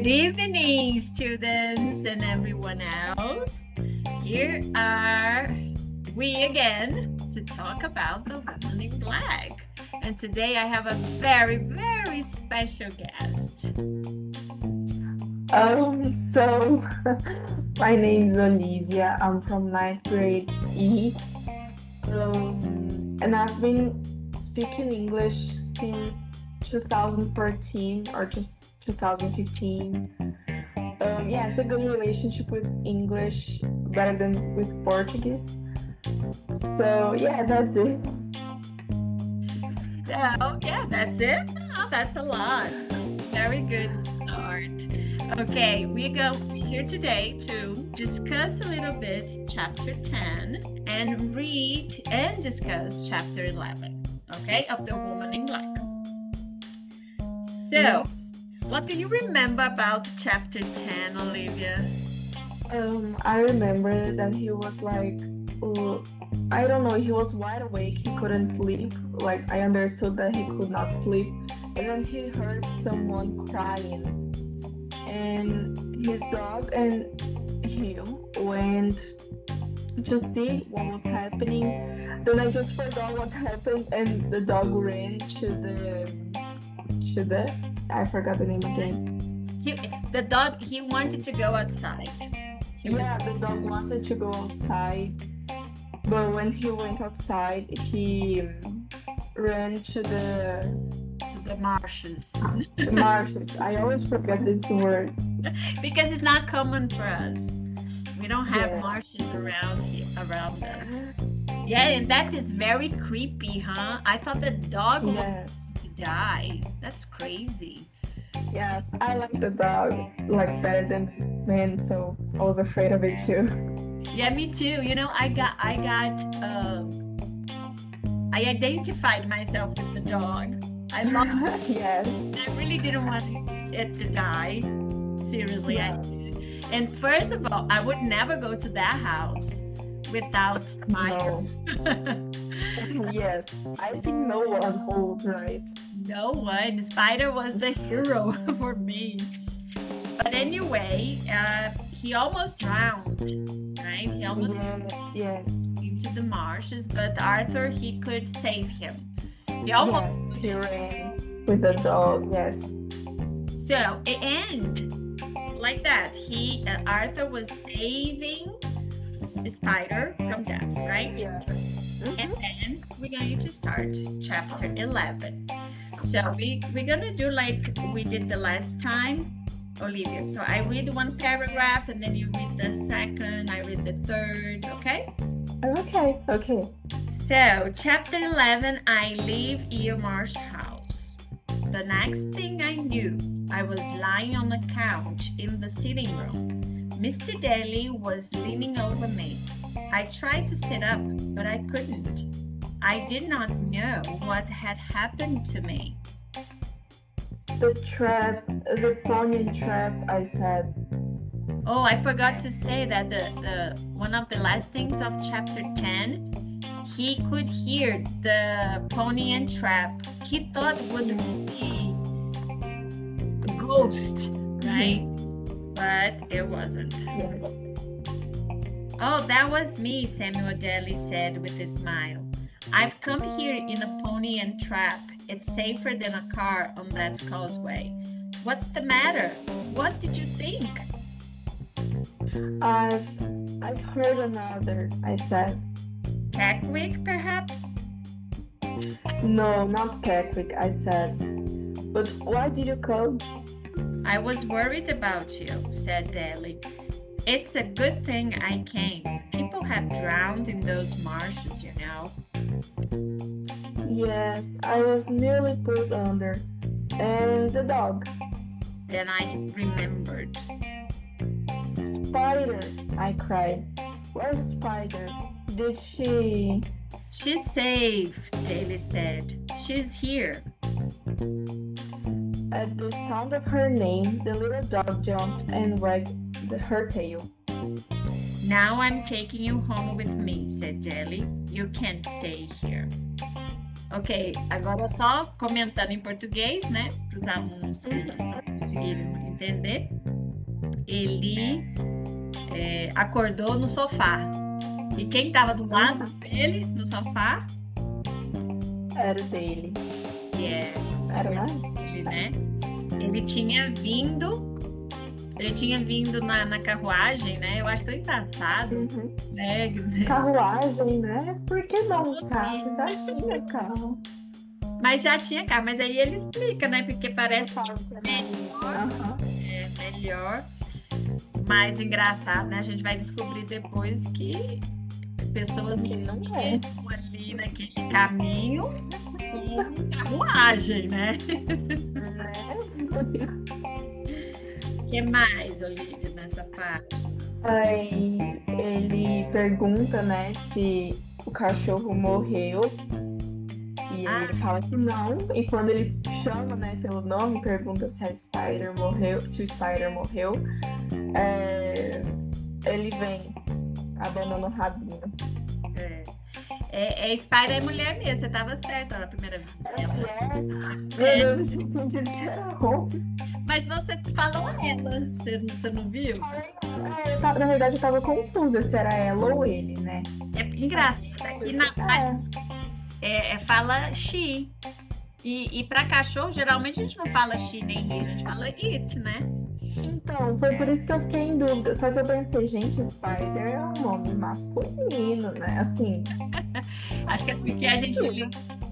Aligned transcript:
Good 0.00 0.06
evening, 0.06 1.02
students 1.02 2.08
and 2.08 2.24
everyone 2.24 2.80
else. 2.80 3.60
Here 4.22 4.62
are 4.74 5.46
we 6.16 6.44
again 6.44 7.18
to 7.34 7.44
talk 7.44 7.82
about 7.82 8.24
the 8.24 8.38
woman 8.38 8.80
in 8.80 8.98
black. 8.98 9.50
And 10.02 10.18
today 10.18 10.56
I 10.56 10.64
have 10.64 10.86
a 10.86 10.94
very, 11.20 11.58
very 11.58 12.22
special 12.32 12.88
guest. 12.96 13.66
Um, 15.52 16.14
so 16.32 16.82
my 17.78 17.94
name 17.94 18.28
is 18.28 18.38
Olivia. 18.38 19.18
I'm 19.20 19.42
from 19.42 19.70
ninth 19.70 20.04
grade 20.04 20.50
E. 20.72 21.14
Um, 22.10 23.18
and 23.20 23.36
I've 23.36 23.60
been 23.60 24.02
speaking 24.46 24.92
English 24.92 25.50
since 25.78 26.16
2014 26.62 28.08
or 28.14 28.24
just 28.24 28.69
2015. 28.86 30.36
Um, 31.00 31.28
yeah, 31.28 31.48
it's 31.48 31.58
a 31.58 31.64
good 31.64 31.84
relationship 31.84 32.50
with 32.50 32.66
English 32.84 33.60
better 33.62 34.16
than 34.16 34.54
with 34.54 34.84
Portuguese. 34.84 35.58
So 36.60 37.14
yeah, 37.16 37.44
that's 37.46 37.76
it. 37.76 37.98
So 40.06 40.58
yeah, 40.62 40.86
that's 40.88 41.20
it. 41.20 41.50
Oh, 41.76 41.88
that's 41.90 42.16
a 42.16 42.22
lot. 42.22 42.70
Very 43.32 43.60
good 43.60 43.90
start. 44.24 44.70
Okay, 45.38 45.86
we 45.86 46.08
go 46.08 46.32
here 46.52 46.84
today 46.86 47.38
to 47.46 47.74
discuss 47.94 48.60
a 48.60 48.68
little 48.68 48.98
bit 49.00 49.48
chapter 49.48 49.94
10 49.94 50.84
and 50.86 51.34
read 51.34 52.02
and 52.10 52.42
discuss 52.42 53.08
chapter 53.08 53.44
11, 53.44 54.04
okay, 54.36 54.66
of 54.68 54.86
the 54.86 54.96
woman 54.96 55.32
in 55.32 55.46
black. 55.46 55.76
So. 57.70 58.19
What 58.70 58.86
do 58.86 58.96
you 58.96 59.08
remember 59.08 59.64
about 59.64 60.06
chapter 60.16 60.60
10, 60.60 61.20
Olivia? 61.20 61.84
Um, 62.70 63.16
I 63.24 63.40
remember 63.40 64.12
that 64.12 64.32
he 64.32 64.52
was 64.52 64.80
like, 64.80 65.18
I 66.52 66.68
don't 66.68 66.84
know, 66.84 66.94
he 66.94 67.10
was 67.10 67.34
wide 67.34 67.62
awake. 67.62 67.98
He 67.98 68.16
couldn't 68.16 68.56
sleep. 68.56 68.92
Like 69.14 69.50
I 69.50 69.62
understood 69.62 70.16
that 70.18 70.36
he 70.36 70.44
could 70.44 70.70
not 70.70 70.92
sleep, 71.02 71.26
and 71.76 71.88
then 71.88 72.04
he 72.04 72.28
heard 72.28 72.64
someone 72.84 73.44
crying, 73.48 74.04
and 75.04 76.06
his 76.06 76.20
dog 76.30 76.70
and 76.72 77.20
him 77.66 78.24
went 78.38 79.00
to 80.04 80.18
see 80.32 80.64
what 80.70 80.86
was 80.92 81.02
happening. 81.02 82.22
Then 82.24 82.38
I 82.38 82.52
just 82.52 82.72
forgot 82.76 83.18
what 83.18 83.32
happened, 83.32 83.88
and 83.90 84.32
the 84.32 84.40
dog 84.40 84.72
ran 84.72 85.18
to 85.18 85.48
the 85.48 86.30
to 87.14 87.24
the 87.24 87.52
I 87.92 88.04
forgot 88.04 88.38
the 88.38 88.46
name 88.46 88.60
again. 88.62 89.48
He, 89.62 89.74
the 90.12 90.22
dog, 90.22 90.62
he 90.62 90.80
wanted 90.80 91.24
to 91.24 91.32
go 91.32 91.54
outside. 91.54 92.08
He 92.82 92.88
was- 92.90 93.00
Yeah, 93.00 93.18
the 93.18 93.38
dog 93.38 93.60
wanted 93.62 94.04
to 94.04 94.14
go 94.14 94.32
outside, 94.32 95.12
but 96.04 96.32
when 96.34 96.52
he 96.52 96.70
went 96.70 97.00
outside, 97.00 97.76
he 97.78 98.40
um, 98.42 98.88
ran 99.36 99.80
to 99.92 100.02
the 100.02 100.64
to 101.32 101.38
the 101.46 101.56
marshes 101.58 102.26
the 102.78 102.90
marshes. 102.90 103.50
I 103.60 103.76
always 103.76 104.02
forget 104.08 104.44
this 104.44 104.62
word. 104.70 105.12
because 105.82 106.10
it's 106.12 106.22
not 106.22 106.48
common 106.48 106.88
for 106.88 107.02
us. 107.02 107.38
We 108.20 108.28
don't 108.28 108.46
have 108.46 108.70
Yes. 108.70 108.82
marshes 108.82 109.28
around 109.34 109.80
around 110.24 110.62
us. 110.64 110.86
Yeah, 111.66 111.86
and 111.88 112.06
that 112.08 112.34
is 112.34 112.50
very 112.50 112.88
creepy, 112.88 113.58
huh? 113.60 114.00
I 114.04 114.16
thought 114.18 114.40
the 114.40 114.50
dog 114.50 115.04
was 115.04 115.14
Yes, 115.14 115.59
die. 116.00 116.60
That's 116.80 117.04
crazy. 117.04 117.86
yes, 118.52 118.90
I 119.00 119.16
like 119.16 119.38
the 119.38 119.50
dog 119.50 119.92
like 120.28 120.62
better 120.62 120.86
than 120.88 121.44
men, 121.46 121.76
so 121.76 122.16
I 122.38 122.42
was 122.42 122.58
afraid 122.58 122.92
of 122.92 123.04
it 123.04 123.18
too. 123.26 123.46
Yeah, 124.14 124.30
me 124.34 124.52
too. 124.52 124.82
You 124.82 124.94
know, 124.94 125.10
I 125.12 125.28
got 125.28 125.54
I 125.58 125.76
got 125.76 126.34
um 126.42 128.30
I 128.32 128.44
identified 128.44 129.28
myself 129.28 129.76
with 129.78 129.94
the 129.94 130.00
dog. 130.00 130.62
I 130.92 131.02
love 131.16 131.28
her. 131.28 131.58
yes, 131.68 132.06
I 132.06 132.50
really 132.56 132.78
didn't 132.78 133.06
want 133.06 133.24
it 133.74 133.96
to 133.98 134.04
die. 134.08 134.60
Seriously, 135.30 135.78
I 135.80 135.96
did. 136.02 136.64
And 136.72 136.92
first 136.98 137.30
of 137.32 137.52
all, 137.52 137.66
I 137.70 137.80
would 137.80 137.98
never 137.98 138.36
go 138.36 138.54
to 138.56 138.68
that 138.70 138.94
house 138.94 139.50
without 140.12 140.62
Smile. 140.64 141.46
no. 141.80 142.30
yes, 143.12 143.44
I 143.78 143.92
think 144.00 144.16
no 144.26 144.40
one 144.40 144.86
would, 144.86 145.24
right? 145.24 145.62
No 146.10 146.30
one. 146.30 146.84
Spider 146.90 147.30
was 147.30 147.56
the 147.56 147.70
hero 147.70 148.32
for 148.58 148.74
me. 148.74 149.16
But 150.16 150.34
anyway, 150.34 151.18
uh, 151.32 151.70
he 151.92 152.14
almost 152.14 152.58
drowned, 152.58 153.20
right? 153.78 154.10
He 154.10 154.24
almost 154.24 154.54
Yes, 154.54 155.12
yes, 155.14 155.48
into 155.80 156.12
the 156.14 156.22
marshes, 156.22 156.86
but 156.86 157.20
Arthur 157.22 157.68
he 157.68 158.00
could 158.00 158.36
save 158.42 158.68
him. 158.68 158.94
He 159.64 159.72
almost 159.72 160.34
yes. 160.34 160.42
He 160.42 160.52
ran 160.52 161.44
with 161.46 161.62
the 161.62 161.72
dog. 161.74 162.30
Yes, 162.32 162.60
so 163.66 164.00
it 164.04 164.18
end 164.20 165.22
like 165.60 165.82
that. 165.82 166.10
He 166.12 166.64
uh, 166.66 166.78
Arthur 166.86 167.30
was 167.30 167.48
saving 167.64 168.52
the 169.44 169.50
spider 169.50 170.14
from 170.18 170.44
death, 170.44 170.64
right? 170.76 171.16
yes. 171.16 171.89
Mm-hmm. 172.00 172.18
And 172.18 172.34
then 172.36 172.84
we're 172.98 173.18
going 173.18 173.38
to 173.38 173.48
start 173.48 173.96
chapter 174.22 174.72
11. 174.76 175.48
So 176.04 176.32
we, 176.36 176.62
we're 176.72 176.86
going 176.86 177.00
to 177.02 177.12
do 177.12 177.30
like 177.30 177.76
we 177.92 178.04
did 178.04 178.28
the 178.28 178.36
last 178.36 178.80
time, 178.80 179.36
Olivia. 179.82 180.26
So 180.32 180.40
I 180.40 180.60
read 180.60 180.94
one 180.94 181.18
paragraph 181.18 181.88
and 181.88 182.02
then 182.02 182.14
you 182.14 182.30
read 182.34 182.56
the 182.56 182.86
second, 182.88 183.50
I 183.50 183.60
read 183.60 183.84
the 183.84 183.92
third, 184.06 184.64
okay? 184.66 185.12
Okay, 185.78 186.18
okay. 186.28 186.68
So, 187.28 187.70
chapter 187.76 188.16
11 188.16 188.80
I 188.86 189.14
leave 189.20 189.70
Eel 189.70 189.98
Marsh 189.98 190.34
house. 190.34 190.98
The 191.70 191.84
next 191.84 192.34
thing 192.34 192.62
I 192.62 192.76
knew, 192.76 193.18
I 193.52 193.62
was 193.62 193.78
lying 193.78 194.36
on 194.36 194.48
the 194.48 194.60
couch 194.74 195.30
in 195.38 195.60
the 195.60 195.68
sitting 195.68 196.16
room. 196.16 196.90
Mr. 196.98 197.40
Daly 197.40 197.90
was 197.90 198.28
leaning 198.32 198.78
over 198.78 199.06
me. 199.06 199.38
I 199.92 200.04
tried 200.04 200.48
to 200.48 200.56
sit 200.56 200.82
up, 200.82 201.00
but 201.34 201.46
I 201.46 201.58
couldn't. 201.70 202.22
I 202.82 203.06
did 203.06 203.28
not 203.28 203.50
know 203.50 204.00
what 204.20 204.46
had 204.46 204.76
happened 204.76 205.46
to 205.46 205.60
me. 205.60 205.96
The 207.58 207.74
trap, 207.94 208.46
the 208.46 208.96
pony 209.04 209.58
trap, 209.58 209.92
I 210.08 210.24
said. 210.24 210.74
Oh, 211.66 211.82
I 211.82 212.00
forgot 212.02 212.40
to 212.40 212.50
say 212.50 212.86
that 212.86 213.10
the, 213.10 213.18
the 213.42 213.82
one 213.88 214.14
of 214.14 214.28
the 214.28 214.38
last 214.38 214.72
things 214.72 215.00
of 215.00 215.12
chapter 215.28 215.62
10, 215.76 216.62
he 216.96 217.20
could 217.28 217.48
hear 217.48 218.02
the 218.22 218.86
pony 218.90 219.32
and 219.32 219.50
trap. 219.50 220.06
He 220.24 220.50
thought 220.54 220.80
would 220.92 221.16
be 221.46 221.94
a 223.48 223.56
ghost, 223.58 224.30
mm-hmm. 224.30 224.68
right? 224.68 225.04
But 225.74 226.32
it 226.32 226.46
wasn't. 226.46 226.94
Yes. 226.94 227.69
Oh, 229.02 229.24
that 229.28 229.48
was 229.48 229.78
me, 229.78 230.04
Samuel 230.04 230.54
Daly 230.58 230.98
said 231.08 231.40
with 231.40 231.58
a 231.58 231.74
smile. 231.78 232.22
I've 232.70 233.00
come 233.00 233.22
here 233.38 233.54
in 233.54 233.82
a 233.82 233.98
pony 234.04 234.40
and 234.40 234.60
trap. 234.60 235.00
It's 235.26 235.50
safer 235.54 235.94
than 235.98 236.12
a 236.12 236.28
car 236.34 236.74
on 236.76 236.90
that 236.90 237.18
causeway. 237.26 237.94
What's 238.44 238.68
the 238.68 238.82
matter? 238.82 239.28
What 239.72 239.98
did 240.00 240.14
you 240.14 240.26
think? 240.26 240.68
I've 242.62 243.08
I've 243.62 243.80
heard 243.80 244.18
another, 244.18 244.90
I 245.02 245.16
said. 245.16 245.58
Keckwick, 246.32 247.02
perhaps? 247.02 247.54
No, 249.22 249.66
not 249.66 250.02
Patrick, 250.02 250.52
I 250.58 250.68
said. 250.68 251.16
But 251.94 252.08
why 252.18 252.50
did 252.50 252.66
you 252.66 252.76
come? 252.76 253.18
I 254.04 254.18
was 254.18 254.44
worried 254.44 254.90
about 254.90 255.32
you, 255.32 255.70
said 255.72 256.12
Daly. 256.12 256.58
It's 257.26 257.54
a 257.54 257.62
good 257.62 258.04
thing 258.04 258.34
I 258.34 258.62
came. 258.64 259.04
People 259.32 259.62
have 259.64 259.88
drowned 259.88 260.48
in 260.48 260.60
those 260.60 260.96
marshes, 261.02 261.62
you 261.62 261.72
know. 261.80 262.10
Yes, 263.88 264.44
I 264.62 264.80
was 264.80 265.08
nearly 265.08 265.56
pulled 265.64 265.92
under. 265.92 266.36
And 266.92 267.50
the 267.50 267.62
dog. 267.62 268.08
Then 268.86 269.08
I 269.08 269.48
remembered. 269.54 270.36
Spider, 272.06 272.60
I 272.98 273.12
cried. 273.14 273.64
Where's 274.12 274.38
Spider? 274.52 275.08
Did 275.54 275.78
she 275.78 276.62
She's 277.22 277.44
safe, 277.52 278.18
Daly 278.48 278.82
said. 278.90 279.50
She's 279.66 279.94
here. 279.94 280.42
At 282.52 282.76
the 282.76 282.90
sound 283.08 283.32
of 283.32 283.44
her 283.44 283.68
name 283.68 284.20
the 284.24 284.34
little 284.34 284.62
dog 284.62 285.02
jumped 285.02 285.50
and 285.50 285.78
wagged 285.80 286.10
her 286.68 286.86
tail. 286.86 287.30
Now 288.44 288.80
I'm 288.80 289.04
taking 289.04 289.42
you 289.42 289.60
home 289.60 289.96
with 289.96 290.08
me, 290.08 290.58
said 290.60 290.82
Jelly. 290.82 291.24
You 291.48 291.68
can't 291.68 292.04
stay 292.18 292.48
here. 292.60 292.88
Ok, 293.92 294.32
agora 294.50 294.88
só 294.88 295.26
comentando 295.38 295.90
em 295.90 296.00
português, 296.00 296.68
né? 296.70 296.88
Para 297.10 297.18
os 297.18 297.28
alunos 297.28 297.82
não 297.82 299.28
entender, 299.32 299.88
ele 300.86 301.64
é, 302.54 302.88
acordou 302.94 303.58
no 303.58 303.68
sofá. 303.68 304.30
E 304.96 305.06
quem 305.06 305.28
estava 305.28 305.54
do 305.54 305.66
lado 305.66 306.08
dele, 306.18 306.64
no 306.66 306.86
sofá? 306.86 307.46
Era 308.96 309.22
dele. 309.24 309.72
É, 310.38 310.72
Era 311.12 311.30
lá? 311.30 311.46
Ele, 312.00 312.04
né? 312.04 312.30
Ele 313.00 313.22
tinha 313.22 313.70
vindo, 313.70 314.56
ele 315.38 315.54
tinha 315.54 315.78
vindo 315.78 316.20
na, 316.20 316.44
na 316.44 316.58
carruagem, 316.60 317.38
né? 317.38 317.60
Eu 317.60 317.66
acho 317.66 317.84
tão 317.84 317.94
engraçado, 317.94 318.74
Uhum. 318.76 319.14
né? 319.32 319.72
Carruagem, 320.06 321.00
né? 321.00 321.40
Por 321.46 321.62
que 321.62 321.82
não 321.82 322.02
carro? 322.28 322.76
Já 322.76 322.86
tinha 322.86 323.40
carro. 323.42 323.98
Mas 324.82 325.02
já 325.02 325.18
tinha 325.18 325.44
carro, 325.44 325.64
mas 325.66 325.78
aí 325.78 325.98
ele 325.98 326.16
explica, 326.16 326.66
né? 326.68 326.82
Porque 326.84 327.10
parece 327.10 327.52
que 327.52 327.58
é 327.58 327.62
mais- 327.64 328.62
Aham. 328.64 329.16
é 329.52 329.90
melhor, 329.90 330.44
mais 331.46 331.80
engraçado, 331.80 332.48
né? 332.48 332.58
A 332.58 332.62
gente 332.62 332.82
vai 332.82 332.96
descobrir 332.96 333.44
depois 333.44 334.02
que 334.08 334.58
pessoas 335.34 335.80
que 335.82 335.94
não 335.96 336.20
é. 336.34 336.58
ali 336.94 337.34
naquele 337.34 337.72
caminho 337.90 338.62
com 339.30 339.90
carruagem, 339.90 340.88
né? 340.88 341.16
Né? 341.94 342.58
O 344.78 344.84
que 344.90 345.02
mais, 345.02 345.62
Olivia, 345.62 346.10
nessa 346.16 346.42
parte? 346.44 346.96
Aí 347.44 348.18
ele 348.58 349.24
pergunta, 349.32 350.02
né, 350.02 350.32
se 350.52 350.98
o 351.24 351.30
cachorro 351.30 351.94
morreu. 351.94 352.60
E 353.96 354.06
Ah. 354.06 354.24
ele 354.24 354.34
fala 354.34 354.60
que 354.60 354.76
não. 354.76 355.16
E 355.34 355.46
quando 355.46 355.70
ele 355.70 355.96
chama, 356.24 356.56
né, 356.56 356.76
pelo 356.82 357.00
nome, 357.02 357.40
pergunta 357.40 357.88
se 357.88 358.02
a 358.02 358.08
Spider 358.08 358.74
morreu, 358.74 359.20
se 359.20 359.42
o 359.42 359.46
Spider 359.46 359.92
morreu. 359.92 360.32
é, 361.14 362.02
ele 362.66 362.90
vem 362.98 363.32
abanando 364.00 364.46
o 364.46 364.50
rabinho. 364.50 365.00
É, 366.72 367.10
é, 367.10 367.14
é 367.14 367.18
Spider 367.18 367.56
é 367.56 367.60
mulher 367.60 367.98
mesmo, 367.98 368.20
você 368.20 368.26
estava 368.26 368.56
certa 368.64 368.98
na 368.98 369.06
primeira 369.06 369.38
vez. 369.38 369.50
Que 370.96 371.98
era 372.08 372.50
roupa. 372.54 372.96
Mas 373.46 373.66
você 373.66 373.98
falou 374.14 374.48
ela, 374.50 375.00
você, 375.16 375.38
você 375.38 375.70
não 375.70 375.90
viu? 375.90 376.14
É, 377.04 377.16
tava- 377.16 377.38
Na 377.38 377.46
verdade, 377.46 377.74
eu 377.76 377.80
tava 377.80 378.00
confusa 378.00 378.62
se 378.62 378.76
era 378.76 378.94
ela 378.94 379.34
ou 379.34 379.44
ele, 379.44 379.74
né? 379.80 380.02
É 380.36 380.42
engraçado, 380.42 381.04
aqui 381.24 381.52
na 381.52 381.66
É. 383.02 383.06
é, 383.06 383.32
é, 383.34 383.38
fala 383.40 383.92
she. 383.94 384.48
E, 385.24 385.60
e 385.60 385.64
para 385.64 385.84
cachorro, 385.86 386.30
geralmente 386.32 386.80
a 386.80 386.82
gente 386.84 386.96
não 386.96 387.06
fala 387.08 387.38
she 387.38 387.62
nem 387.62 387.86
he, 387.90 388.00
a 388.00 388.04
gente 388.04 388.22
fala 388.24 388.44
it, 388.46 388.98
né? 389.00 389.18
Então, 389.76 390.38
foi 390.38 390.56
por 390.56 390.68
isso 390.68 390.84
que 390.86 390.92
eu 390.92 391.00
fiquei 391.00 391.20
em 391.20 391.38
dúvida. 391.38 391.74
Só 391.78 391.90
que 391.90 391.98
eu 392.00 392.04
pensei, 392.04 392.48
gente, 392.48 392.84
Spider 392.90 393.50
é 393.52 393.60
um 393.60 393.82
nome 393.82 394.14
masculino, 394.14 395.32
né? 395.32 395.58
Assim, 395.60 396.02
Acho 397.06 397.24
que 397.24 397.30
é 397.30 397.36
porque 397.36 397.66
a 397.66 397.76
gente 397.76 398.00
le- 398.00 398.30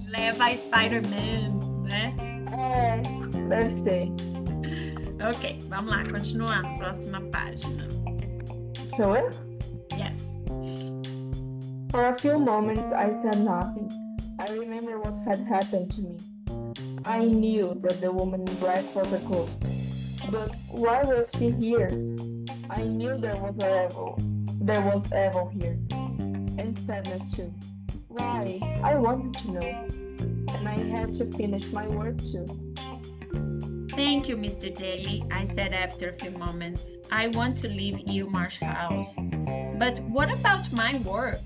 leva 0.08 0.44
a 0.46 0.54
Spider-Man, 0.56 1.84
né? 1.88 2.14
é, 2.56 3.00
deve 3.48 3.70
ser. 3.82 4.08
Ok, 5.34 5.58
vamos 5.68 5.90
lá, 5.92 6.04
continuando, 6.10 6.78
próxima 6.78 7.20
página. 7.32 7.86
Sou 8.96 9.16
eu? 9.16 9.30
Yes. 9.96 10.24
For 11.90 12.04
a 12.04 12.14
few 12.18 12.38
moments, 12.38 12.92
I 12.92 13.10
said 13.12 13.38
nothing. 13.42 13.88
I 14.38 14.52
remember 14.52 14.98
what 14.98 15.16
had 15.26 15.40
happened 15.48 15.90
to 15.96 16.02
me. 16.02 16.16
I 17.04 17.24
knew 17.24 17.74
that 17.82 18.00
the 18.00 18.10
woman 18.12 18.40
in 18.42 18.54
black 18.60 18.84
was 18.94 19.12
a 19.12 19.18
ghost. 19.18 19.62
But 20.30 20.54
why 20.68 21.02
was 21.02 21.26
she 21.38 21.50
here? 21.52 21.88
I 22.68 22.82
knew 22.82 23.16
there 23.16 23.36
was 23.36 23.58
a 23.60 23.86
evil. 23.86 24.18
There 24.60 24.80
was 24.82 25.06
evil 25.06 25.48
here. 25.48 25.78
And 26.58 26.76
sadness 26.78 27.22
too. 27.34 27.52
Why? 28.08 28.60
I 28.82 28.96
wanted 28.96 29.34
to 29.42 29.50
know. 29.52 29.88
And 30.54 30.68
I 30.68 30.74
had 30.74 31.14
to 31.14 31.24
finish 31.32 31.66
my 31.72 31.86
work 31.88 32.18
too. 32.18 32.46
Thank 33.90 34.28
you, 34.28 34.36
Mr. 34.36 34.72
Daly, 34.72 35.24
I 35.32 35.44
said 35.44 35.72
after 35.72 36.10
a 36.10 36.12
few 36.18 36.30
moments. 36.30 36.96
I 37.10 37.28
want 37.28 37.58
to 37.58 37.68
leave 37.68 38.06
Eel 38.06 38.28
Marsh 38.28 38.60
House. 38.60 39.12
But 39.78 39.98
what 40.02 40.30
about 40.30 40.70
my 40.72 40.98
work? 40.98 41.40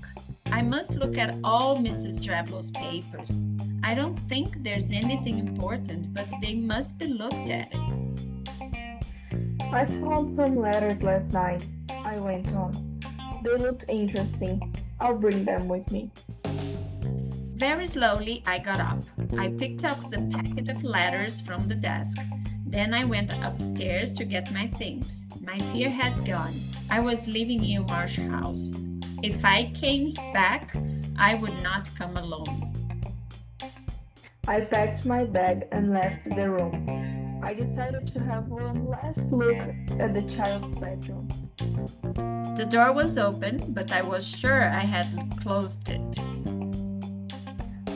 I 0.51 0.61
must 0.61 0.91
look 0.91 1.17
at 1.17 1.35
all 1.43 1.77
Mrs. 1.77 2.19
Drablow's 2.23 2.69
papers. 2.71 3.31
I 3.83 3.95
don't 3.95 4.17
think 4.29 4.61
there's 4.61 4.91
anything 4.91 5.39
important, 5.39 6.13
but 6.13 6.27
they 6.41 6.53
must 6.53 6.95
be 6.97 7.07
looked 7.07 7.49
at. 7.49 7.71
I 9.73 9.87
found 9.87 10.29
some 10.29 10.55
letters 10.55 11.01
last 11.01 11.33
night. 11.33 11.65
I 11.89 12.19
went 12.19 12.47
on. 12.53 12.99
They 13.43 13.57
looked 13.57 13.85
interesting. 13.89 14.71
I'll 14.99 15.17
bring 15.17 15.45
them 15.45 15.67
with 15.67 15.91
me. 15.91 16.11
Very 17.55 17.87
slowly, 17.87 18.43
I 18.45 18.59
got 18.59 18.79
up. 18.79 19.01
I 19.35 19.47
picked 19.47 19.83
up 19.83 20.11
the 20.11 20.21
packet 20.31 20.69
of 20.69 20.83
letters 20.83 21.41
from 21.41 21.67
the 21.67 21.73
desk. 21.73 22.15
Then 22.67 22.93
I 22.93 23.03
went 23.05 23.33
upstairs 23.41 24.13
to 24.13 24.25
get 24.25 24.53
my 24.53 24.67
things. 24.67 25.25
My 25.41 25.57
fear 25.73 25.89
had 25.89 26.23
gone. 26.23 26.53
I 26.91 26.99
was 26.99 27.25
leaving 27.25 27.63
Eel 27.63 27.83
Marsh 27.85 28.19
House. 28.19 28.69
If 29.23 29.43
I 29.43 29.71
came 29.73 30.13
back, 30.33 30.75
I 31.17 31.33
would 31.33 31.63
not 31.63 31.89
come 31.95 32.15
alone. 32.17 32.73
I 34.47 34.61
packed 34.61 35.07
my 35.07 35.23
bag 35.23 35.67
and 35.71 35.91
left 35.91 36.25
the 36.25 36.47
room. 36.47 37.22
I 37.43 37.53
decided 37.53 38.07
to 38.07 38.19
have 38.21 38.47
one 38.47 38.87
last 38.87 39.29
look 39.29 39.57
at 39.99 40.13
the 40.13 40.21
child's 40.33 40.79
bedroom. 40.79 41.27
The 42.55 42.65
door 42.71 42.93
was 42.93 43.17
open, 43.17 43.73
but 43.73 43.91
I 43.91 44.01
was 44.01 44.25
sure 44.25 44.69
I 44.69 44.79
hadn't 44.79 45.41
closed 45.41 45.89
it. 45.89 45.99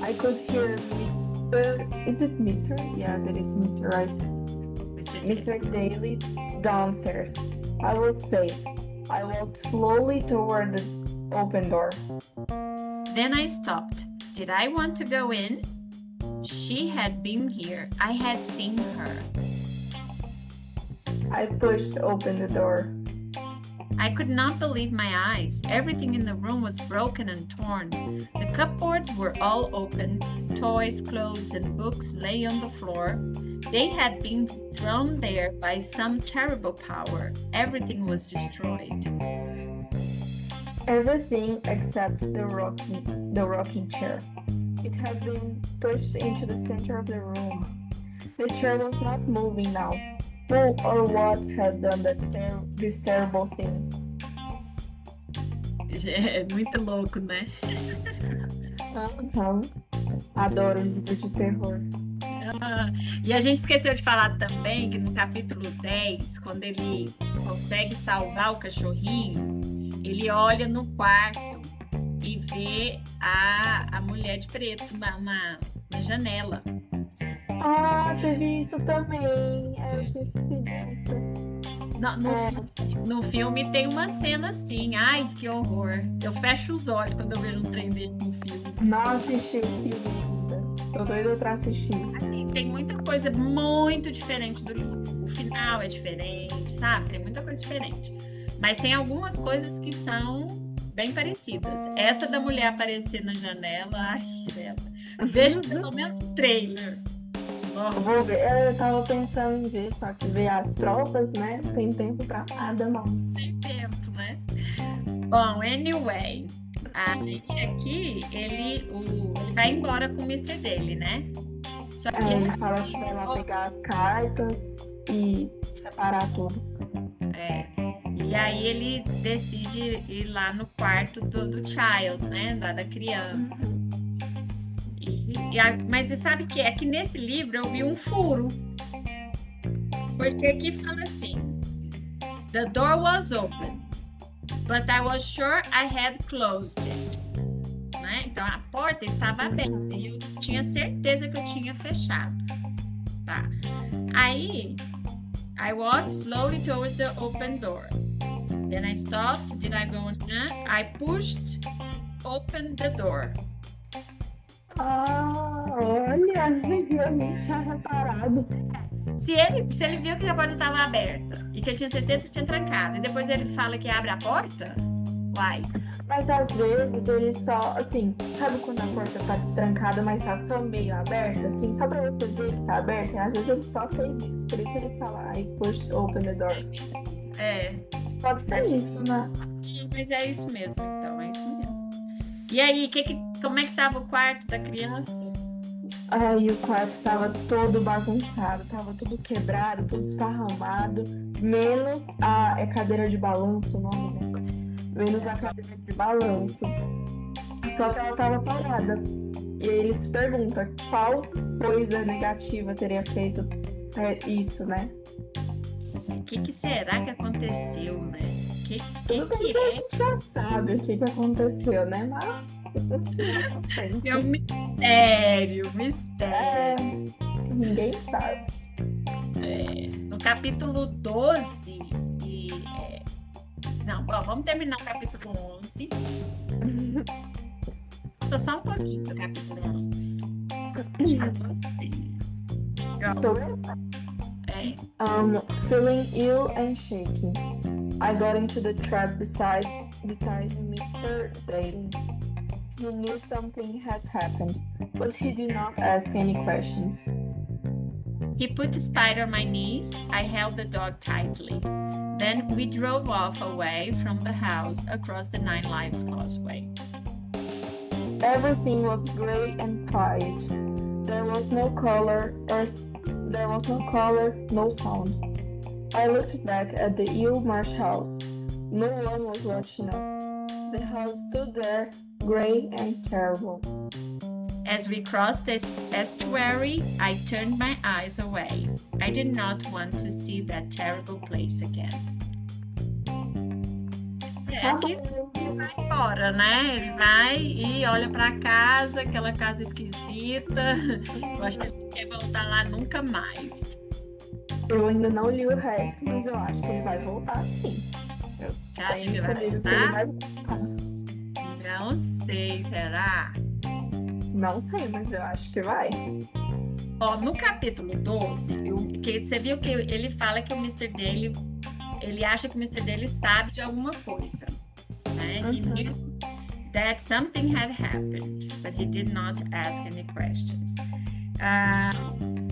I 0.04 0.12
could 0.14 0.36
hear 0.50 0.76
Mr. 0.76 2.08
Is 2.08 2.22
it 2.22 2.38
Mr.? 2.42 2.76
Yes, 2.98 3.26
it 3.26 3.38
is 3.38 3.48
Mr. 3.48 3.94
Right. 3.94 4.18
Mr. 4.98 5.18
Mr. 5.26 5.72
Daly 5.72 6.18
downstairs. 6.62 7.34
I 7.82 7.94
was 7.94 8.22
safe. 8.30 8.52
I 9.10 9.24
walked 9.24 9.58
slowly 9.70 10.24
toward 10.24 10.76
the 10.76 10.84
open 11.32 11.70
door. 11.70 11.92
Then 13.16 13.34
I 13.34 13.48
stopped. 13.48 14.04
Did 14.36 14.50
I 14.50 14.68
want 14.68 14.98
to 14.98 15.06
go 15.06 15.32
in? 15.32 15.62
She 16.68 16.90
had 16.90 17.24
been 17.24 17.48
here. 17.48 17.88
I 18.02 18.12
had 18.12 18.40
seen 18.52 18.78
her. 18.78 19.18
I 21.32 21.46
pushed 21.46 21.98
open 22.00 22.46
the 22.46 22.54
door. 22.54 22.94
I 23.98 24.10
could 24.10 24.28
not 24.28 24.60
believe 24.60 24.92
my 24.92 25.08
eyes. 25.16 25.62
Everything 25.70 26.14
in 26.14 26.26
the 26.26 26.36
room 26.36 26.62
was 26.62 26.76
broken 26.90 27.30
and 27.30 27.50
torn. 27.50 27.90
The 28.34 28.52
cupboards 28.54 29.10
were 29.16 29.34
all 29.40 29.74
open. 29.74 30.20
Toys, 30.60 31.00
clothes, 31.00 31.52
and 31.52 31.78
books 31.78 32.12
lay 32.12 32.46
on 32.46 32.60
the 32.60 32.78
floor. 32.78 33.18
They 33.72 33.88
had 33.88 34.22
been 34.22 34.50
thrown 34.76 35.22
there 35.22 35.54
by 35.54 35.88
some 35.96 36.20
terrible 36.20 36.74
power. 36.74 37.32
Everything 37.54 38.06
was 38.06 38.28
destroyed. 38.28 39.08
Everything 40.86 41.62
except 41.64 42.20
the 42.20 42.46
rocking, 42.46 43.34
the 43.34 43.48
rocking 43.48 43.90
chair. 43.90 44.20
It 44.84 44.94
had 44.96 45.20
been 45.26 45.62
pushed 45.80 46.16
into 46.16 46.46
the 46.46 46.58
center 46.68 47.00
of 47.00 47.06
the 47.08 47.20
room. 47.20 47.66
The 48.38 48.48
chair 48.60 48.78
was 48.78 48.96
not 49.02 49.20
moving 49.28 49.74
now. 49.74 49.92
Who 50.50 50.76
or 50.86 51.04
what 51.04 51.40
had 51.60 51.82
done 51.82 52.04
that 52.04 52.20
ter- 52.32 52.62
this 52.76 53.02
terrible 53.02 53.48
thing? 53.58 53.90
É 56.08 56.46
muito 56.54 56.82
louco, 56.84 57.20
né? 57.20 57.48
Aham. 58.96 59.62
Adoro 60.36 60.82
livro 60.82 61.16
de 61.16 61.30
terror. 61.32 61.80
Ah, 62.62 62.90
E 63.24 63.34
a 63.34 63.42
gente 63.42 63.60
esqueceu 63.62 63.94
de 63.94 64.02
falar 64.04 64.38
também 64.38 64.90
que 64.90 64.98
no 65.00 65.12
capítulo 65.14 65.62
10, 65.82 66.38
quando 66.40 66.64
ele 66.64 67.10
consegue 67.46 67.96
salvar 67.96 68.54
o 68.54 68.56
cachorrinho, 68.58 69.60
ele 70.04 70.30
olha 70.30 70.68
no 70.68 70.86
quarto 70.96 71.57
e 72.28 72.40
vê 72.52 73.00
a, 73.22 73.98
a 73.98 74.02
mulher 74.02 74.38
de 74.40 74.48
preto 74.48 74.98
na, 74.98 75.18
na, 75.20 75.58
na 75.92 76.02
janela. 76.02 76.62
Ah, 77.50 78.16
teve 78.22 78.62
isso 78.62 78.80
também. 78.82 79.26
É, 79.26 79.96
Eu 80.00 80.06
tinha 80.06 80.24
esquecido. 80.24 80.64
No, 82.00 82.18
no, 82.18 82.30
É. 82.30 82.52
no 83.08 83.24
filme 83.32 83.72
tem 83.72 83.88
uma 83.88 84.08
cena 84.22 84.50
assim, 84.50 84.96
ai 84.96 85.28
que 85.36 85.48
horror. 85.50 85.94
Eu 86.24 86.34
fecho 86.34 86.74
os 86.74 86.88
olhos 86.88 87.16
quando 87.16 87.34
eu 87.36 87.42
vejo 87.42 87.60
um 87.60 87.64
trem 87.64 87.90
desse 87.90 88.18
no 88.18 88.34
filme. 88.34 88.64
Não 88.82 89.02
assisti 89.02 89.58
o 89.58 89.62
filme 89.66 89.94
ainda. 89.96 90.62
Tô 90.94 91.04
doida 91.06 91.36
pra 91.38 91.54
assistir. 91.54 91.90
Assim, 92.18 92.46
tem 92.48 92.68
muita 92.70 92.96
coisa 93.04 93.32
muito 93.32 94.12
diferente 94.12 94.64
do 94.64 94.74
livro. 94.74 95.04
O 95.24 95.28
final 95.36 95.82
é 95.82 95.88
diferente, 95.88 96.74
sabe? 96.74 97.10
Tem 97.10 97.20
muita 97.20 97.42
coisa 97.42 97.60
diferente. 97.60 98.14
Mas 98.60 98.78
tem 98.80 98.94
algumas 98.94 99.36
coisas 99.36 99.80
que 99.80 99.96
são 99.96 100.48
bem 100.98 101.14
parecidas. 101.14 101.72
Essa 101.96 102.28
da 102.28 102.40
mulher 102.40 102.70
aparecer 102.70 103.24
na 103.24 103.34
janela, 103.36 103.92
ai, 103.94 104.20
dela. 104.54 104.76
Veja 105.32 105.62
pelo 105.62 105.92
menos 105.94 106.16
o 106.16 106.34
trailer. 106.34 107.00
Eu 107.76 108.02
vou 108.02 108.24
ver. 108.24 108.40
Eu 108.40 108.76
tava 108.76 109.04
pensando 109.04 109.68
em 109.68 109.70
ver, 109.70 109.94
só 109.94 110.12
que 110.14 110.26
ver 110.28 110.48
as 110.48 110.74
tropas, 110.74 111.32
né? 111.34 111.62
Não 111.64 111.74
tem 111.74 111.90
tempo 111.92 112.26
pra 112.26 112.44
nada, 112.50 112.88
não. 112.88 113.04
Tem 113.36 113.56
tempo, 113.60 114.12
né? 114.16 114.40
Bom, 115.30 115.62
anyway. 115.62 116.48
Aí 116.96 117.44
aqui 117.64 118.20
ele, 118.32 118.84
o, 118.90 119.40
ele 119.40 119.54
vai 119.54 119.74
embora 119.74 120.10
com 120.10 120.24
o 120.24 120.26
Mr. 120.26 120.58
dele, 120.58 120.96
né? 120.96 121.24
Só 122.00 122.12
que 122.12 122.24
é, 122.24 122.34
ele 122.34 122.50
fala 122.58 122.82
que 122.82 122.92
vai 122.94 123.14
lá 123.14 123.34
pegar 123.36 123.62
as 123.68 123.78
cartas 123.82 124.58
e 125.12 125.48
separar 125.76 126.28
tudo. 126.34 126.56
E 128.28 128.36
aí 128.36 128.68
ele 128.68 129.04
decide 129.22 130.04
ir 130.10 130.26
lá 130.26 130.52
no 130.52 130.66
quarto 130.78 131.22
do, 131.22 131.48
do 131.48 131.66
child, 131.66 132.26
né? 132.26 132.56
Da, 132.56 132.74
da 132.74 132.84
criança. 132.84 133.56
E, 135.00 135.32
e 135.54 135.60
a, 135.60 135.78
mas 135.88 136.10
você 136.10 136.18
sabe 136.18 136.46
que 136.46 136.60
é 136.60 136.74
que 136.74 136.86
nesse 136.86 137.18
livro 137.18 137.56
eu 137.56 137.72
vi 137.72 137.86
um 137.86 137.96
furo. 137.96 138.50
Porque 140.18 140.46
aqui 140.46 140.78
fala 140.78 141.02
assim: 141.04 141.36
The 142.52 142.66
door 142.66 142.98
was 142.98 143.32
open, 143.32 143.82
but 144.68 144.90
I 144.90 145.00
was 145.00 145.24
sure 145.24 145.62
I 145.72 145.86
had 145.86 146.18
closed 146.28 146.78
it. 146.80 147.20
Né? 148.02 148.24
Então 148.26 148.46
a 148.46 148.60
porta 148.74 149.06
estava 149.06 149.44
aberta 149.44 149.96
e 149.96 150.08
eu 150.08 150.20
tinha 150.42 150.66
certeza 150.66 151.30
que 151.30 151.40
eu 151.40 151.46
tinha 151.46 151.74
fechado. 151.76 152.36
Tá. 153.26 153.50
Aí 154.14 154.76
I 155.58 155.72
walked 155.72 156.12
slowly 156.24 156.60
towards 156.60 156.98
the 156.98 157.10
open 157.18 157.60
door. 157.60 157.88
Then 158.70 158.86
I 158.86 158.96
stopped. 158.96 159.60
Did 159.60 159.74
I 159.74 159.86
go 159.86 160.00
on? 160.00 160.18
I 160.68 160.84
pushed 161.00 161.66
open 162.26 162.76
the 162.76 162.90
door. 162.90 163.34
Ah, 164.80 165.66
olha, 165.72 166.50
eu 166.50 167.12
nem 167.12 167.36
tinha 167.36 167.60
reparado. 167.60 168.46
Se 169.20 169.32
ele, 169.32 169.72
se 169.72 169.84
ele 169.84 169.98
viu 169.98 170.18
que 170.18 170.28
a 170.28 170.36
porta 170.36 170.54
estava 170.54 170.84
aberta 170.84 171.50
e 171.54 171.62
que 171.62 171.72
ele 171.72 171.78
tinha 171.78 171.90
certeza 171.90 172.26
que 172.26 172.32
tinha 172.32 172.46
trancado, 172.46 172.98
e 172.98 173.02
depois 173.02 173.28
ele 173.30 173.56
fala 173.56 173.78
que 173.78 173.90
abre 173.90 174.12
a 174.12 174.18
porta, 174.18 174.76
uai. 175.36 175.62
Mas 176.08 176.30
às 176.30 176.48
vezes 176.52 177.08
ele 177.08 177.34
só, 177.34 177.76
assim, 177.78 178.16
sabe 178.38 178.60
quando 178.60 178.82
a 178.82 178.88
porta 178.88 179.20
tá 179.26 179.36
destrancada, 179.38 180.02
mas 180.02 180.24
tá 180.24 180.38
só 180.44 180.62
meio 180.62 180.96
aberta, 180.96 181.48
assim, 181.48 181.76
só 181.76 181.88
pra 181.88 182.12
você 182.12 182.28
ver 182.28 182.52
que 182.52 182.66
tá 182.66 182.78
aberta? 182.78 183.24
Às 183.24 183.34
vezes 183.34 183.50
ele 183.50 183.64
só 183.64 183.88
fez 183.90 184.24
isso, 184.24 184.46
por 184.46 184.60
isso 184.60 184.78
ele 184.78 185.00
fala, 185.00 185.32
I 185.36 185.44
pushed 185.58 185.92
open 185.92 186.22
the 186.22 186.36
door. 186.36 186.56
É. 187.38 187.74
Pode 188.22 188.44
ser 188.44 188.64
é. 188.64 188.68
isso, 188.68 189.00
né? 189.08 189.30
Mas 189.94 190.12
é 190.12 190.32
isso 190.32 190.48
mesmo, 190.52 190.74
então, 190.74 191.22
é 191.22 191.32
isso 191.32 191.48
mesmo. 191.48 191.90
E 192.52 192.62
aí, 192.62 192.88
que 192.88 193.04
que, 193.04 193.18
como 193.42 193.60
é 193.60 193.64
que 193.64 193.76
tava 193.76 194.00
o 194.00 194.08
quarto 194.08 194.46
da 194.48 194.60
criança? 194.60 195.28
Aí 196.10 196.48
o 196.48 196.58
quarto 196.58 196.94
tava 197.04 197.30
todo 197.50 197.82
bagunçado, 197.82 198.64
tava 198.66 198.94
tudo 198.94 199.18
quebrado, 199.18 199.86
tudo 199.88 200.04
esparramado, 200.04 201.04
menos 201.42 202.02
a 202.22 202.60
é 202.60 202.66
cadeira 202.68 203.10
de 203.10 203.18
balanço 203.18 203.78
o 203.78 203.82
nome, 203.82 204.20
né? 204.26 204.42
Menos 204.96 205.28
a 205.28 205.34
cadeira 205.34 205.78
de 205.78 205.94
balanço. 205.94 206.60
Só 207.76 207.90
que 207.90 208.00
ela 208.00 208.16
tava 208.16 208.42
parada. 208.42 208.96
E 209.62 209.70
aí 209.70 209.80
ele 209.80 209.94
se 209.94 210.10
pergunta 210.10 210.70
qual 210.90 211.22
coisa 211.62 212.06
negativa 212.06 212.74
teria 212.74 213.04
feito 213.14 213.46
é, 213.98 214.18
isso, 214.30 214.66
né? 214.66 214.90
O 216.28 216.30
que, 216.30 216.42
que, 216.42 216.54
será 216.56 217.06
que 217.06 217.12
aconteceu, 217.12 218.02
né? 218.02 218.20
Que, 218.68 218.80
que, 218.80 219.08
Tudo 219.08 219.38
que 219.38 219.58
é? 219.58 219.98
já 219.98 220.18
sabe 220.18 220.74
o 220.74 220.76
que, 220.78 220.98
que 220.98 221.04
aconteceu, 221.06 221.86
né? 221.86 222.04
Mas 222.04 222.46
é 224.04 224.18
um 224.18 224.24
mistério, 224.28 225.64
mistério. 225.74 225.96
É, 226.20 227.54
ninguém 227.54 227.94
sabe. 228.12 228.46
É, 229.42 229.88
no 230.10 230.18
capítulo 230.18 230.88
12, 230.88 231.80
e, 232.26 232.48
é, 232.78 233.02
não, 233.86 234.04
bom, 234.04 234.20
vamos 234.20 234.44
terminar 234.44 234.76
o 234.82 234.84
capítulo 234.84 235.34
11. 235.64 235.90
Tô 238.30 238.38
só 238.44 238.58
um 238.58 238.62
pouquinho 238.64 239.04
do 239.06 239.16
capítulo 239.16 239.62
11. 239.66 240.18
So, 243.22 243.38
é. 243.38 243.87
Um, 245.00 245.42
feeling 245.70 246.08
ill 246.14 246.48
and 246.56 246.78
shaking. 246.78 247.98
I 248.02 248.14
got 248.14 248.36
into 248.36 248.62
the 248.62 248.74
trap 248.74 249.18
beside 249.18 249.66
beside 250.06 250.52
Mr. 250.52 251.34
Daly. 251.46 251.90
He 252.78 252.86
knew 252.88 253.20
something 253.28 253.80
had 253.80 254.04
happened, 254.06 254.60
but 254.94 255.16
he 255.16 255.32
did 255.32 255.54
not 255.54 255.78
ask 255.80 256.08
any 256.10 256.36
questions. 256.44 257.08
He 258.38 258.48
put 258.48 258.72
the 258.72 258.80
Spider 258.80 259.24
on 259.24 259.32
my 259.32 259.44
knees. 259.44 259.92
I 260.12 260.22
held 260.24 260.58
the 260.58 260.66
dog 260.66 261.00
tightly. 261.02 261.60
Then 262.20 262.48
we 262.50 262.68
drove 262.68 263.10
off 263.10 263.42
away 263.42 263.94
from 264.04 264.20
the 264.20 264.32
house 264.32 264.78
across 264.92 265.30
the 265.30 265.40
Nine 265.40 265.64
Lives 265.64 266.04
Causeway. 266.04 266.68
Everything 268.22 268.84
was 268.84 269.08
gray 269.10 269.56
and 269.60 269.90
quiet. 269.90 270.40
There 271.06 271.26
was 271.26 271.46
no 271.48 271.70
color 271.72 272.36
or 272.50 272.68
there 273.32 273.50
was 273.50 273.68
no 273.68 273.86
color, 273.92 274.36
no 274.52 274.70
sound. 274.70 275.94
I 275.94 276.08
looked 276.08 276.46
back 276.46 276.74
at 276.76 276.96
the 276.98 277.10
Eel 277.12 277.42
Marsh 277.42 277.70
house. 277.70 278.18
No 278.72 278.88
one 278.88 279.26
was 279.26 279.42
watching 279.42 279.90
us. 279.90 280.52
The 280.72 280.86
house 280.86 281.16
stood 281.30 281.54
there 281.54 281.92
gray 282.28 282.70
and 282.74 283.04
terrible. 283.04 283.62
As 284.66 284.90
we 284.90 285.02
crossed 285.02 285.46
this 285.46 285.64
estuary, 285.94 286.84
I 287.00 287.20
turned 287.30 287.58
my 287.58 287.78
eyes 287.86 288.20
away. 288.20 288.70
I 289.02 289.10
did 289.10 289.34
not 289.34 289.66
want 289.72 289.94
to 289.94 290.12
see 290.12 290.42
that 290.42 290.72
terrible 290.72 291.20
place 291.20 291.62
again. 291.62 292.17
É, 294.62 294.68
aqui 294.70 294.94
ele 294.94 295.56
vai 295.56 295.70
embora, 295.78 296.32
né? 296.32 296.76
Ele 296.76 296.92
vai 296.94 297.38
e 297.38 297.86
olha 297.86 298.10
para 298.10 298.38
casa, 298.40 299.02
aquela 299.02 299.32
casa 299.32 299.62
esquisita. 299.62 300.76
Eu 301.38 301.44
acho 301.44 301.60
que 301.60 301.68
ele 301.68 301.78
não 301.78 301.90
quer 301.90 302.08
voltar 302.08 302.50
lá 302.50 302.64
nunca 302.64 303.04
mais. 303.04 303.78
Eu 304.70 304.88
ainda 304.88 305.10
não 305.10 305.30
li 305.30 305.46
o 305.46 305.56
resto, 305.56 306.04
mas 306.04 306.26
eu 306.26 306.36
acho 306.36 306.60
que 306.60 306.68
ele 306.68 306.82
vai 306.82 307.00
voltar 307.00 307.44
sim. 307.44 307.84
Você 308.38 308.82
acha 308.82 309.06
que 309.06 309.22
vai 309.22 310.06
voltar? 310.06 310.60
Não 311.64 312.26
sei, 312.26 312.66
será? 312.70 313.34
Não 314.34 314.60
sei, 314.60 314.88
mas 314.90 315.12
eu 315.12 315.22
acho 315.22 315.52
que 315.52 315.62
vai. 315.62 315.90
Ó, 317.00 317.16
no 317.18 317.34
capítulo 317.34 317.96
12, 317.96 318.68
eu, 318.68 318.76
que 319.02 319.24
você 319.24 319.40
viu 319.40 319.58
que 319.60 319.70
ele 319.70 320.12
fala 320.18 320.42
que 320.42 320.54
o 320.54 320.58
Mr. 320.58 320.88
Daly, 320.90 321.32
ele 322.02 322.24
acha 322.24 322.48
que 322.50 322.56
o 322.56 322.60
Mr. 322.60 322.82
Daly 322.82 323.08
sabe 323.08 323.52
de 323.52 323.62
alguma 323.62 323.92
coisa. 324.06 324.46
Né? 325.16 325.42
Uhum. 325.44 325.54
He 325.54 325.62
knew 325.62 325.92
that 326.74 327.02
something 327.02 327.54
had 327.56 327.72
happened, 327.72 328.54
but 328.62 328.78
he 328.78 328.86
did 328.86 329.14
not 329.14 329.38
ask 329.52 329.82
any 329.82 330.04
questions. 330.14 330.76
Ah, 331.40 331.90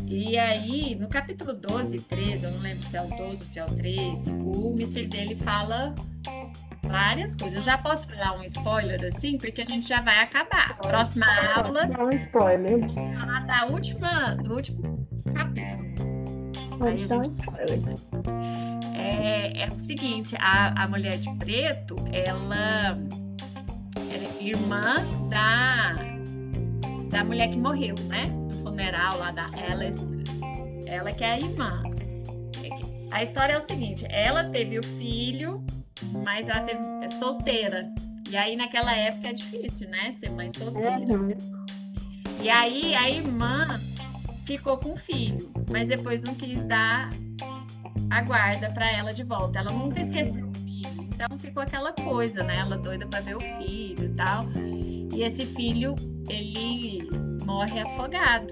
e 0.07 0.37
aí, 0.37 0.95
no 0.95 1.07
capítulo 1.07 1.53
12 1.53 1.95
e 1.95 1.99
13, 2.01 2.43
eu 2.43 2.51
não 2.51 2.59
lembro 2.59 2.83
se 2.83 2.95
é 2.95 3.01
o 3.01 3.07
12 3.07 3.23
ou 3.23 3.37
se 3.37 3.59
é 3.59 3.65
o 3.65 3.67
13, 3.67 4.31
o 4.31 4.71
Mr. 4.75 5.07
Daly 5.07 5.35
fala 5.39 5.95
várias 6.83 7.35
coisas. 7.35 7.55
Eu 7.55 7.61
já 7.61 7.77
posso 7.77 8.07
falar 8.07 8.37
um 8.37 8.43
spoiler 8.43 9.03
assim, 9.05 9.37
porque 9.37 9.61
a 9.61 9.65
gente 9.65 9.87
já 9.87 10.01
vai 10.01 10.19
acabar. 10.19 10.77
Próxima 10.77 11.25
aula. 11.55 11.85
Dá 11.87 12.03
um 12.03 12.11
spoiler. 12.11 12.79
Falar 13.19 13.45
da 13.45 13.65
última, 13.65 14.35
do 14.35 14.55
último 14.55 15.07
capítulo. 15.33 15.85
Pode 16.77 17.07
dar 17.07 17.17
um 17.17 17.23
spoiler. 17.23 18.75
É, 19.05 19.63
é 19.63 19.67
o 19.67 19.79
seguinte, 19.79 20.35
a, 20.39 20.83
a 20.83 20.88
mulher 20.88 21.17
de 21.17 21.33
preto, 21.38 21.95
ela 22.12 22.97
é 24.12 24.43
irmã 24.43 25.05
da, 25.29 25.95
da 27.09 27.24
mulher 27.24 27.50
que 27.50 27.57
morreu, 27.57 27.95
né? 28.07 28.25
Do 28.50 28.63
funeral 28.63 29.17
lá 29.17 29.31
da 29.31 29.45
Alice. 29.45 30.05
Ela 30.88 31.12
que 31.12 31.24
é 31.24 31.33
a 31.33 31.38
irmã. 31.38 31.83
A 33.12 33.24
história 33.24 33.53
é 33.53 33.57
o 33.57 33.62
seguinte, 33.62 34.05
ela 34.09 34.45
teve 34.45 34.79
o 34.79 34.83
filho 34.97 35.63
mas 36.24 36.47
ela 36.47 36.62
teve, 36.62 36.79
é 37.03 37.09
solteira. 37.19 37.93
E 38.29 38.38
aí 38.38 38.55
naquela 38.55 38.95
época 38.95 39.29
é 39.29 39.33
difícil, 39.33 39.89
né? 39.89 40.13
Ser 40.13 40.31
mãe 40.31 40.50
solteira. 40.51 40.97
Uhum. 40.97 41.35
E 42.41 42.50
aí 42.50 42.95
a 42.95 43.09
irmã 43.09 43.79
ficou 44.45 44.77
com 44.77 44.93
o 44.93 44.97
filho, 44.97 45.51
mas 45.69 45.88
depois 45.88 46.21
não 46.21 46.35
quis 46.35 46.65
dar 46.65 47.09
a 48.09 48.21
guarda 48.21 48.69
para 48.71 48.91
ela 48.91 49.11
de 49.11 49.23
volta. 49.23 49.59
Ela 49.59 49.71
nunca 49.71 50.01
esqueceu 50.01 50.47
o 50.47 50.53
filho. 50.53 51.09
Então 51.13 51.39
ficou 51.39 51.63
aquela 51.63 51.93
coisa, 51.93 52.43
né? 52.43 52.57
Ela 52.57 52.77
doida 52.77 53.05
para 53.07 53.21
ver 53.21 53.35
o 53.35 53.39
filho 53.39 54.05
e 54.05 54.15
tal. 54.15 54.47
E 55.13 55.23
esse 55.23 55.45
filho, 55.45 55.95
ele 56.29 57.07
morre 57.45 57.79
afogado 57.79 58.51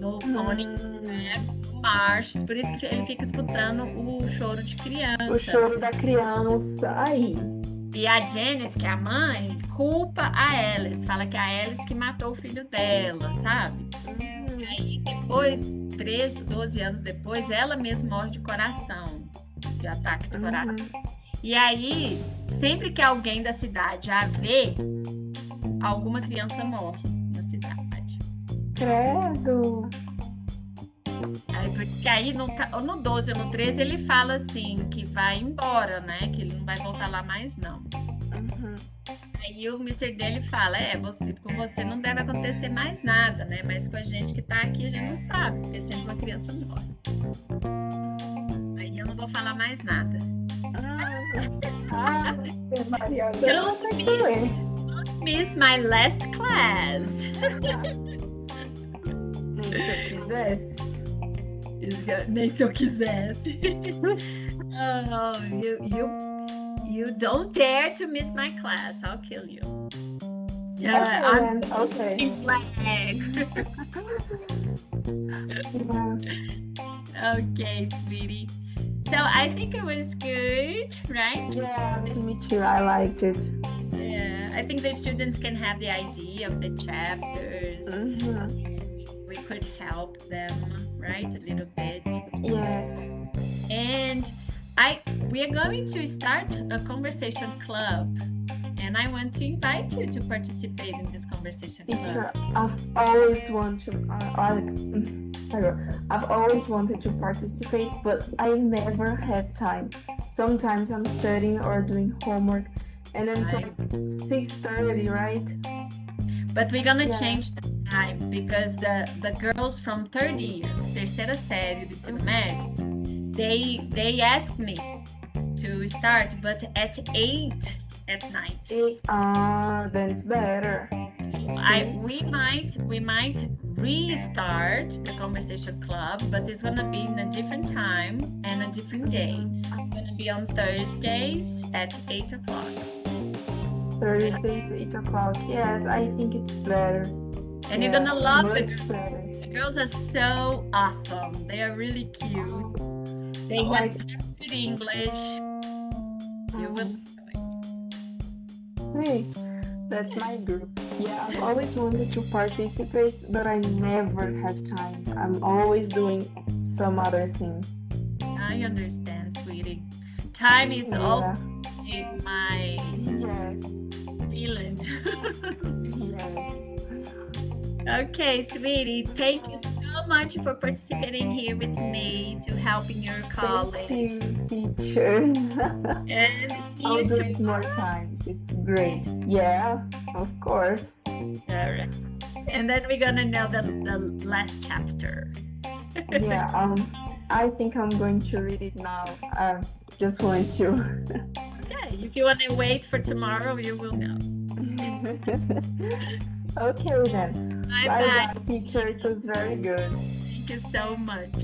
no 0.00 0.18
hum. 0.24 1.00
né? 1.06 1.32
Marches, 1.80 2.42
por 2.42 2.56
isso 2.56 2.76
que 2.78 2.86
ele 2.86 3.06
fica 3.06 3.24
escutando 3.24 3.84
o 3.84 4.26
choro 4.28 4.62
de 4.62 4.74
criança. 4.76 5.30
O 5.30 5.38
choro 5.38 5.78
da 5.78 5.90
criança, 5.90 6.92
aí. 7.06 7.34
E 7.94 8.06
a 8.06 8.20
Janet, 8.20 8.78
que 8.78 8.86
é 8.86 8.90
a 8.90 8.96
mãe, 8.96 9.58
culpa 9.74 10.22
a 10.34 10.74
Alice, 10.74 11.04
fala 11.06 11.26
que 11.26 11.36
é 11.36 11.40
a 11.40 11.60
Alice 11.60 11.86
que 11.86 11.94
matou 11.94 12.32
o 12.32 12.34
filho 12.34 12.68
dela, 12.68 13.32
sabe? 13.42 13.88
Uhum. 14.06 14.60
E 14.60 14.64
aí 14.64 14.98
depois, 15.04 15.60
13, 15.96 16.44
12 16.44 16.80
anos 16.80 17.00
depois, 17.00 17.48
ela 17.50 17.76
mesma 17.76 18.16
morre 18.16 18.30
de 18.30 18.40
coração, 18.40 19.28
de 19.80 19.86
ataque 19.86 20.28
de 20.28 20.38
coração. 20.38 20.76
Uhum. 20.78 21.02
E 21.42 21.54
aí, 21.54 22.22
sempre 22.60 22.90
que 22.90 23.00
alguém 23.00 23.42
da 23.42 23.52
cidade 23.52 24.10
a 24.10 24.26
vê, 24.26 24.74
alguma 25.82 26.20
criança 26.20 26.64
morre 26.64 27.02
na 27.34 27.42
cidade. 27.44 28.18
Credo. 28.74 29.88
Aí, 31.48 31.70
por 31.72 31.82
isso 31.82 32.00
que 32.00 32.08
aí 32.08 32.32
no, 32.32 32.46
no 32.82 32.96
12 33.02 33.32
ou 33.32 33.38
no 33.44 33.50
13 33.50 33.80
ele 33.80 33.98
fala 34.06 34.34
assim, 34.34 34.76
que 34.90 35.04
vai 35.06 35.38
embora, 35.38 36.00
né? 36.00 36.18
Que 36.18 36.42
ele 36.42 36.54
não 36.54 36.64
vai 36.64 36.76
voltar 36.76 37.08
lá 37.10 37.22
mais, 37.22 37.56
não. 37.56 37.78
Uhum. 38.34 38.74
Aí 39.44 39.68
o 39.70 39.76
Mr. 39.80 40.12
dele 40.12 40.46
fala, 40.48 40.76
é, 40.76 40.96
você, 40.98 41.32
com 41.34 41.54
você 41.56 41.82
não 41.84 42.00
deve 42.00 42.20
acontecer 42.20 42.68
mais 42.68 43.02
nada, 43.02 43.44
né? 43.44 43.62
Mas 43.64 43.88
com 43.88 43.96
a 43.96 44.02
gente 44.02 44.34
que 44.34 44.42
tá 44.42 44.60
aqui, 44.60 44.86
a 44.86 44.90
gente 44.90 45.10
não 45.10 45.18
sabe, 45.18 45.60
porque 45.60 45.80
sempre 45.80 46.02
uma 46.04 46.16
criança 46.16 46.52
morre. 46.52 46.88
Aí 48.78 48.98
eu 48.98 49.06
não 49.06 49.14
vou 49.16 49.28
falar 49.30 49.54
mais 49.54 49.82
nada. 49.82 50.18
Ah, 51.90 52.34
Maria, 52.90 53.30
Don't 53.32 53.82
não 53.82 53.96
be- 53.96 54.04
sei 54.04 54.68
Miss 55.22 55.54
my 55.54 55.78
last 55.82 56.18
class. 56.32 57.08
Se 59.58 59.74
eu 59.74 60.20
quisesse. 60.20 60.67
Nem 62.28 62.48
se 62.48 62.62
eu 62.64 62.70
quisesse. 62.72 63.42
oh, 64.80 65.36
you, 65.50 65.76
you, 65.82 66.08
you 66.86 67.10
don't 67.18 67.52
dare 67.52 67.90
to 67.98 68.06
miss 68.06 68.26
my 68.34 68.48
class. 68.60 68.94
I'll 69.04 69.18
kill 69.18 69.44
you. 69.46 69.60
Yeah, 70.76 71.22
I'm 71.24 71.60
Okay, 71.72 71.74
okay. 71.74 72.16
in. 72.20 72.44
Yeah. 75.08 76.16
okay, 77.34 77.88
sweetie. 78.06 78.48
So 79.08 79.16
I 79.16 79.52
think 79.56 79.74
it 79.74 79.82
was 79.82 80.14
good, 80.16 80.94
right? 81.08 81.52
Yeah, 81.52 82.00
me 82.16 82.38
too. 82.48 82.60
I 82.60 82.80
liked 82.80 83.22
it. 83.22 83.36
Yeah, 83.92 84.50
I 84.54 84.64
think 84.64 84.82
the 84.82 84.92
students 84.94 85.38
can 85.38 85.56
have 85.56 85.80
the 85.80 85.90
idea 85.90 86.46
of 86.46 86.60
the 86.60 86.70
chapters. 86.76 87.88
Mhm. 87.88 88.67
We 89.28 89.34
could 89.34 89.66
help 89.78 90.18
them, 90.30 90.76
right, 90.98 91.26
a 91.26 91.40
little 91.48 91.66
bit. 91.76 92.02
Yes. 92.40 92.92
And 93.70 94.24
I 94.78 95.00
we 95.30 95.42
are 95.42 95.52
going 95.52 95.88
to 95.90 96.06
start 96.06 96.56
a 96.70 96.78
conversation 96.78 97.60
club, 97.60 98.18
and 98.78 98.96
I 98.96 99.06
want 99.10 99.34
to 99.34 99.44
invite 99.44 99.94
you 99.98 100.06
to 100.06 100.20
participate 100.22 100.94
in 100.94 101.06
this 101.12 101.26
conversation 101.26 101.84
club. 101.86 102.30
I've 102.54 102.80
always 102.96 103.50
wanted 103.50 103.92
to. 103.92 104.12
Uh, 104.12 104.30
I, 104.40 106.14
I've 106.14 106.30
always 106.30 106.66
wanted 106.68 107.00
to 107.02 107.10
participate, 107.12 107.90
but 108.02 108.28
I 108.38 108.48
never 108.54 109.14
have 109.16 109.52
time. 109.52 109.90
Sometimes 110.32 110.90
I'm 110.90 111.04
studying 111.18 111.58
or 111.60 111.82
doing 111.82 112.14
homework, 112.24 112.64
and 113.14 113.28
then 113.28 113.44
it's 113.44 113.52
like 113.52 114.28
six 114.28 114.52
thirty, 114.62 115.08
right? 115.08 115.46
But 116.54 116.72
we're 116.72 116.84
gonna 116.84 117.06
Yeah. 117.08 117.18
change 117.18 117.54
the 117.54 117.68
time 117.90 118.18
because 118.30 118.74
the 118.76 119.06
the 119.22 119.32
girls 119.40 119.80
from 119.80 120.06
third 120.06 120.40
year, 120.40 120.68
terceira 120.94 121.36
série 121.36 121.86
do 121.86 121.94
ensino 121.96 122.20
médio, 122.22 123.32
they 123.34 123.80
they 123.90 124.20
asked 124.20 124.58
me 124.58 124.76
to 125.60 125.88
start, 125.88 126.34
but 126.40 126.64
at 126.76 126.98
eight 127.14 127.78
at 128.08 128.30
night. 128.32 128.58
Ah, 129.08 129.88
then 129.92 130.10
it's 130.10 130.22
better. 130.22 130.88
I 131.58 131.98
we 132.02 132.22
might 132.22 132.76
we 132.82 133.00
might 133.00 133.48
restart 133.76 135.04
the 135.04 135.12
conversation 135.18 135.82
club, 135.86 136.22
but 136.30 136.48
it's 136.50 136.62
gonna 136.62 136.88
be 136.90 137.02
in 137.02 137.18
a 137.18 137.30
different 137.30 137.72
time 137.72 138.42
and 138.44 138.62
a 138.62 138.68
different 138.72 139.10
day. 139.10 139.34
It's 139.36 139.68
gonna 139.96 140.14
be 140.16 140.30
on 140.30 140.46
Thursdays 140.46 141.64
at 141.74 141.94
eight 142.08 142.32
o'clock. 142.32 142.68
Thursdays, 144.00 144.72
eight 144.72 144.94
o'clock. 144.94 145.36
Yes, 145.48 145.86
I 145.86 146.06
think 146.16 146.34
it's 146.34 146.52
better. 146.52 147.04
And 147.70 147.82
you're 147.82 147.92
gonna 147.92 148.14
love 148.14 148.54
the 148.54 148.62
girls. 148.62 148.80
better. 148.82 149.40
The 149.40 149.46
girls 149.52 149.76
are 149.76 149.86
so 149.86 150.68
awesome. 150.72 151.46
They 151.46 151.60
are 151.62 151.76
really 151.76 152.04
cute. 152.18 152.76
They 153.48 153.60
Like- 153.60 153.96
have 153.96 154.36
good 154.38 154.52
English. 154.52 155.18
You 156.58 156.68
will. 156.74 156.96
See, 159.04 159.26
that's 159.88 160.14
my 160.16 160.36
group. 160.38 160.68
Yeah, 160.98 161.26
I've 161.28 161.42
always 161.42 161.70
wanted 161.76 162.12
to 162.12 162.22
participate, 162.22 163.14
but 163.30 163.46
I 163.46 163.58
never 163.58 164.32
have 164.42 164.64
time. 164.64 165.04
I'm 165.16 165.42
always 165.44 165.88
doing 165.88 166.26
some 166.76 166.98
other 166.98 167.28
thing. 167.34 167.64
I 168.22 168.62
understand, 168.62 169.38
sweetie. 169.44 169.82
Time 170.34 170.72
is 170.72 170.88
Yeah. 170.88 170.98
also 171.00 171.36
my 172.24 172.78
Yes. 172.96 173.62
feeling. 174.30 174.76
Yes. 176.18 176.67
Okay, 177.88 178.46
sweetie. 178.50 179.06
Thank 179.16 179.48
you 179.48 179.58
so 179.92 180.06
much 180.06 180.36
for 180.42 180.54
participating 180.54 181.30
here 181.30 181.56
with 181.56 181.76
me 181.76 182.40
to 182.46 182.54
helping 182.56 183.02
your 183.02 183.20
college. 183.30 183.88
Thank 183.88 184.50
you, 184.50 184.74
teacher. 184.76 185.16
And 186.08 186.52
I'll 186.84 187.02
you 187.02 187.08
do 187.08 187.14
it 187.16 187.40
more 187.40 187.60
times. 187.60 188.26
It's 188.26 188.52
great. 188.52 189.04
Yeah, 189.26 189.82
of 190.14 190.28
course. 190.40 191.02
All 191.06 191.34
right. 191.48 191.94
And 192.48 192.68
then 192.68 192.84
we're 192.88 192.98
gonna 192.98 193.24
know 193.24 193.48
the, 193.50 193.62
the 193.62 194.26
last 194.26 194.62
chapter. 194.62 195.32
Yeah. 196.12 196.46
Um, 196.54 196.76
I 197.30 197.48
think 197.50 197.76
I'm 197.76 197.88
going 197.88 198.20
to 198.20 198.40
read 198.40 198.62
it 198.62 198.76
now. 198.76 199.04
I 199.22 199.60
just 199.98 200.22
want 200.22 200.52
to. 200.58 201.02
Yeah, 201.68 201.88
if 201.90 202.14
you 202.14 202.24
want 202.24 202.40
to 202.48 202.54
wait 202.54 202.86
for 202.86 202.98
tomorrow, 203.00 203.56
you 203.56 203.76
will 203.76 203.92
know. 203.92 204.16
okay 206.60 207.10
then. 207.10 207.62
Bye 207.68 207.86
Bye 207.88 207.98
bye. 208.02 208.32
bye, 208.34 208.40
teacher. 208.46 208.88
It 208.88 209.02
was 209.04 209.24
very 209.24 209.56
good. 209.56 209.90
Thank 209.92 210.50
you 210.50 210.60
so 210.72 210.96
much. 210.96 211.34